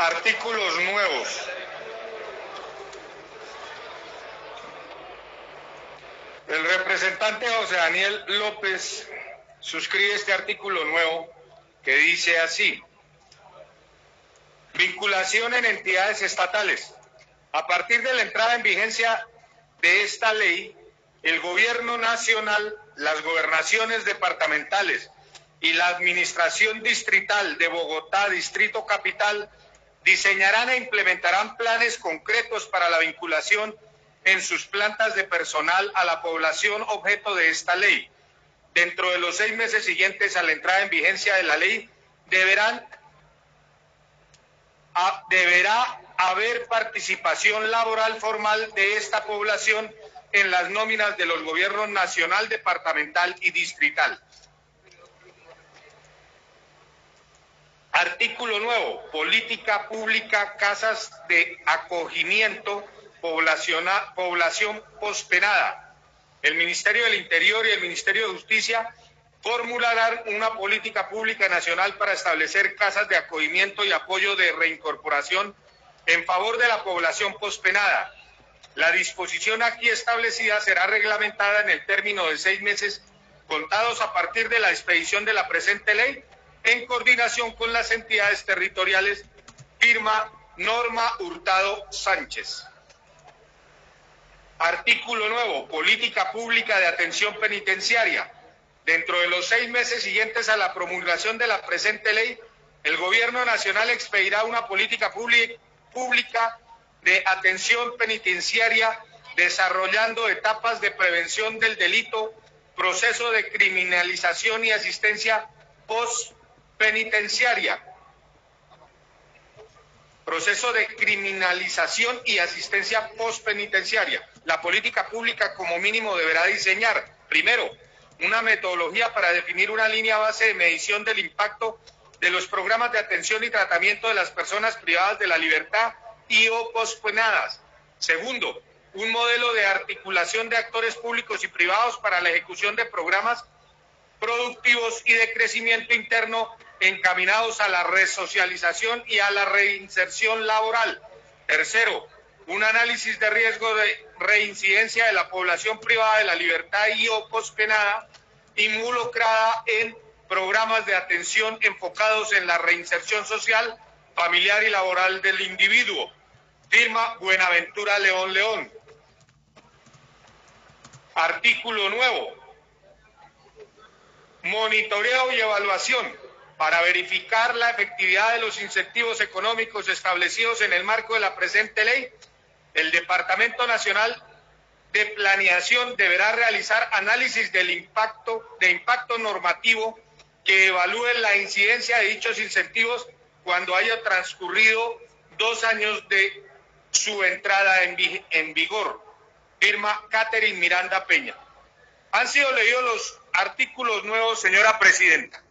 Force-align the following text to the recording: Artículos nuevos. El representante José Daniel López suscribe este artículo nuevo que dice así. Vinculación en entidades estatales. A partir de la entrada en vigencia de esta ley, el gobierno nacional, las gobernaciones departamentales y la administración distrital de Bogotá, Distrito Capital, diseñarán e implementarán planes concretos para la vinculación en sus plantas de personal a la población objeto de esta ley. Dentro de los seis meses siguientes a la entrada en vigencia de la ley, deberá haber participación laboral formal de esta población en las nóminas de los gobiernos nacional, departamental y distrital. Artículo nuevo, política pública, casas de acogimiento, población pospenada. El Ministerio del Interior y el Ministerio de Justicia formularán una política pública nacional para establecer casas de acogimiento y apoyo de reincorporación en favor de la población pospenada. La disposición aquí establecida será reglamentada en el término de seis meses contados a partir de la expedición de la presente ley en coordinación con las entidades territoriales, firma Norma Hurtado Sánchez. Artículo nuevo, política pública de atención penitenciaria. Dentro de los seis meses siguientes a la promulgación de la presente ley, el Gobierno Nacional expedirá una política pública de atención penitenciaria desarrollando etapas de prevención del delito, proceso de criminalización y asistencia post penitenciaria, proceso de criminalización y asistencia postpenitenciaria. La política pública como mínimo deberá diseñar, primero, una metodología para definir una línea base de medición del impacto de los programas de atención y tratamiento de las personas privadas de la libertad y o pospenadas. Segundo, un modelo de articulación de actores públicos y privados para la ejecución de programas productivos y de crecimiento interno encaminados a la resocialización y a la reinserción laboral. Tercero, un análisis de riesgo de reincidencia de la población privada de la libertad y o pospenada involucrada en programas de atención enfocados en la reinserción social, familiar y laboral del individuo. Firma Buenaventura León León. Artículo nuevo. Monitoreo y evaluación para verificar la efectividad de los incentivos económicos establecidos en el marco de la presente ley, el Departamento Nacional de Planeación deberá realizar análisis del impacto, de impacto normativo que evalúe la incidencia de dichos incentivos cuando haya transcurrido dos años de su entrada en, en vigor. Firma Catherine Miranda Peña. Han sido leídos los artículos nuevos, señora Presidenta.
Artículos 0.00 0.80
nuevos. 0.80 1.28
El 6.48 6.64
representante 6.64 7.46
José 7.46 7.76
Daniel 7.76 8.24
López 8.28 9.06
suscribe 9.60 10.14
este 10.14 10.32
artículo 10.32 10.86
nuevo 10.86 11.30
que 11.84 11.96
dice 11.96 12.38
así. 12.38 12.82
Vinculación 14.72 15.52
en 15.52 15.66
entidades 15.66 16.22
estatales. 16.22 16.94
A 17.52 17.66
partir 17.66 18.02
de 18.02 18.14
la 18.14 18.22
entrada 18.22 18.54
en 18.54 18.62
vigencia 18.62 19.26
de 19.82 20.02
esta 20.02 20.32
ley, 20.32 20.74
el 21.22 21.40
gobierno 21.40 21.98
nacional, 21.98 22.74
las 22.96 23.20
gobernaciones 23.20 24.06
departamentales 24.06 25.10
y 25.60 25.74
la 25.74 25.88
administración 25.88 26.82
distrital 26.82 27.58
de 27.58 27.68
Bogotá, 27.68 28.30
Distrito 28.30 28.86
Capital, 28.86 29.50
diseñarán 30.04 30.70
e 30.70 30.76
implementarán 30.76 31.56
planes 31.56 31.98
concretos 31.98 32.66
para 32.66 32.88
la 32.90 32.98
vinculación 32.98 33.76
en 34.24 34.40
sus 34.40 34.66
plantas 34.66 35.14
de 35.14 35.24
personal 35.24 35.90
a 35.94 36.04
la 36.04 36.22
población 36.22 36.82
objeto 36.88 37.34
de 37.34 37.50
esta 37.50 37.76
ley. 37.76 38.08
Dentro 38.74 39.10
de 39.10 39.18
los 39.18 39.36
seis 39.36 39.56
meses 39.56 39.84
siguientes 39.84 40.36
a 40.36 40.42
la 40.42 40.52
entrada 40.52 40.82
en 40.82 40.90
vigencia 40.90 41.34
de 41.34 41.42
la 41.42 41.56
ley, 41.56 41.90
deberá 42.26 42.86
haber 46.16 46.66
participación 46.66 47.70
laboral 47.70 48.20
formal 48.20 48.72
de 48.74 48.96
esta 48.96 49.24
población 49.24 49.92
en 50.32 50.50
las 50.50 50.70
nóminas 50.70 51.16
de 51.16 51.26
los 51.26 51.42
gobiernos 51.42 51.88
nacional, 51.88 52.48
departamental 52.48 53.34
y 53.40 53.50
distrital. 53.50 54.20
Artículo 58.20 58.58
nuevo, 58.58 59.00
política 59.12 59.88
pública, 59.88 60.54
casas 60.58 61.10
de 61.26 61.56
acogimiento, 61.64 62.86
población 63.22 64.82
pospenada. 65.00 65.94
El 66.42 66.56
Ministerio 66.56 67.02
del 67.04 67.14
Interior 67.14 67.66
y 67.66 67.70
el 67.70 67.80
Ministerio 67.80 68.26
de 68.26 68.34
Justicia 68.34 68.94
formularán 69.42 70.20
una 70.36 70.52
política 70.52 71.08
pública 71.08 71.48
nacional 71.48 71.94
para 71.94 72.12
establecer 72.12 72.76
casas 72.76 73.08
de 73.08 73.16
acogimiento 73.16 73.86
y 73.86 73.92
apoyo 73.92 74.36
de 74.36 74.52
reincorporación 74.52 75.56
en 76.04 76.22
favor 76.26 76.58
de 76.58 76.68
la 76.68 76.84
población 76.84 77.32
pospenada. 77.40 78.14
La 78.74 78.92
disposición 78.92 79.62
aquí 79.62 79.88
establecida 79.88 80.60
será 80.60 80.86
reglamentada 80.88 81.62
en 81.62 81.70
el 81.70 81.86
término 81.86 82.26
de 82.26 82.36
seis 82.36 82.60
meses 82.60 83.02
contados 83.48 84.02
a 84.02 84.12
partir 84.12 84.50
de 84.50 84.58
la 84.58 84.72
expedición 84.72 85.24
de 85.24 85.32
la 85.32 85.48
presente 85.48 85.94
ley 85.94 86.22
en 86.64 86.86
coordinación 86.86 87.52
con 87.52 87.72
las 87.72 87.90
entidades 87.90 88.44
territoriales, 88.44 89.24
firma 89.78 90.30
Norma 90.56 91.10
Hurtado 91.20 91.86
Sánchez. 91.90 92.64
Artículo 94.58 95.28
nuevo, 95.30 95.68
política 95.68 96.32
pública 96.32 96.78
de 96.78 96.86
atención 96.86 97.34
penitenciaria. 97.40 98.30
Dentro 98.84 99.18
de 99.20 99.28
los 99.28 99.46
seis 99.46 99.70
meses 99.70 100.02
siguientes 100.02 100.48
a 100.48 100.56
la 100.56 100.74
promulgación 100.74 101.38
de 101.38 101.46
la 101.46 101.62
presente 101.62 102.12
ley, 102.12 102.38
el 102.82 102.96
Gobierno 102.96 103.44
Nacional 103.44 103.88
expedirá 103.90 104.44
una 104.44 104.66
política 104.66 105.12
pública 105.12 106.58
de 107.02 107.22
atención 107.26 107.96
penitenciaria 107.96 108.98
desarrollando 109.36 110.28
etapas 110.28 110.80
de 110.80 110.90
prevención 110.90 111.58
del 111.58 111.76
delito, 111.76 112.34
proceso 112.76 113.30
de 113.30 113.50
criminalización 113.50 114.64
y 114.64 114.72
asistencia 114.72 115.48
post 115.86 116.34
penitenciaria, 116.80 117.78
proceso 120.24 120.72
de 120.72 120.86
criminalización 120.96 122.18
y 122.24 122.38
asistencia 122.38 123.10
postpenitenciaria. 123.18 124.26
La 124.46 124.62
política 124.62 125.06
pública 125.10 125.52
como 125.52 125.78
mínimo 125.78 126.16
deberá 126.16 126.46
diseñar, 126.46 127.18
primero, 127.28 127.70
una 128.22 128.40
metodología 128.40 129.12
para 129.12 129.30
definir 129.34 129.70
una 129.70 129.88
línea 129.88 130.16
base 130.16 130.46
de 130.46 130.54
medición 130.54 131.04
del 131.04 131.18
impacto 131.18 131.78
de 132.18 132.30
los 132.30 132.46
programas 132.46 132.92
de 132.92 132.98
atención 132.98 133.44
y 133.44 133.50
tratamiento 133.50 134.08
de 134.08 134.14
las 134.14 134.30
personas 134.30 134.78
privadas 134.78 135.18
de 135.18 135.26
la 135.26 135.36
libertad 135.36 135.92
y 136.28 136.48
o 136.48 136.72
pospenadas. 136.72 137.60
Segundo, 137.98 138.62
un 138.94 139.10
modelo 139.10 139.52
de 139.52 139.66
articulación 139.66 140.48
de 140.48 140.56
actores 140.56 140.96
públicos 140.96 141.44
y 141.44 141.48
privados 141.48 141.98
para 141.98 142.22
la 142.22 142.30
ejecución 142.30 142.74
de 142.74 142.86
programas 142.86 143.44
productivos 144.20 145.02
y 145.06 145.14
de 145.14 145.32
crecimiento 145.32 145.94
interno 145.94 146.54
encaminados 146.80 147.60
a 147.60 147.68
la 147.68 147.84
resocialización 147.84 149.02
y 149.06 149.18
a 149.18 149.30
la 149.30 149.46
reinserción 149.46 150.46
laboral. 150.46 151.02
Tercero, 151.46 152.06
un 152.46 152.62
análisis 152.62 153.18
de 153.18 153.30
riesgo 153.30 153.74
de 153.74 154.06
reincidencia 154.18 155.06
de 155.06 155.12
la 155.12 155.28
población 155.28 155.80
privada 155.80 156.18
de 156.18 156.24
la 156.24 156.34
libertad 156.34 156.86
y 156.96 157.08
o 157.08 157.28
pospenada 157.28 158.08
involucrada 158.56 159.62
en 159.66 159.96
programas 160.28 160.86
de 160.86 160.94
atención 160.94 161.58
enfocados 161.62 162.32
en 162.32 162.46
la 162.46 162.58
reinserción 162.58 163.26
social, 163.26 163.76
familiar 164.14 164.62
y 164.62 164.70
laboral 164.70 165.22
del 165.22 165.40
individuo. 165.40 166.10
Firma 166.68 167.16
Buenaventura 167.20 167.98
León 167.98 168.32
León. 168.32 168.72
Artículo 171.14 171.90
nuevo. 171.90 172.39
Monitoreo 174.42 175.32
y 175.32 175.40
evaluación 175.40 176.16
para 176.56 176.82
verificar 176.82 177.54
la 177.54 177.70
efectividad 177.70 178.32
de 178.32 178.40
los 178.40 178.60
incentivos 178.60 179.20
económicos 179.20 179.88
establecidos 179.88 180.60
en 180.60 180.72
el 180.72 180.84
marco 180.84 181.14
de 181.14 181.20
la 181.20 181.34
presente 181.34 181.84
ley, 181.84 182.10
el 182.74 182.90
Departamento 182.90 183.66
Nacional 183.66 184.22
de 184.92 185.06
Planeación 185.06 185.96
deberá 185.96 186.32
realizar 186.32 186.88
análisis 186.92 187.52
del 187.52 187.70
impacto, 187.70 188.56
de 188.60 188.70
impacto 188.70 189.18
normativo 189.18 189.98
que 190.44 190.66
evalúe 190.66 191.06
la 191.20 191.36
incidencia 191.36 191.98
de 191.98 192.06
dichos 192.06 192.38
incentivos 192.38 193.08
cuando 193.44 193.74
haya 193.74 194.02
transcurrido 194.02 195.00
dos 195.38 195.64
años 195.64 196.08
de 196.08 196.44
su 196.90 197.22
entrada 197.24 197.84
en, 197.84 197.96
en 198.30 198.54
vigor. 198.54 199.02
Firma 199.60 200.06
Catherine 200.10 200.58
Miranda 200.58 201.06
Peña. 201.06 201.36
Han 202.12 202.26
sido 202.26 202.50
leídos 202.52 202.82
los 202.82 203.19
artículos 203.32 204.04
nuevos, 204.04 204.40
señora 204.40 204.78
Presidenta. 204.78 205.42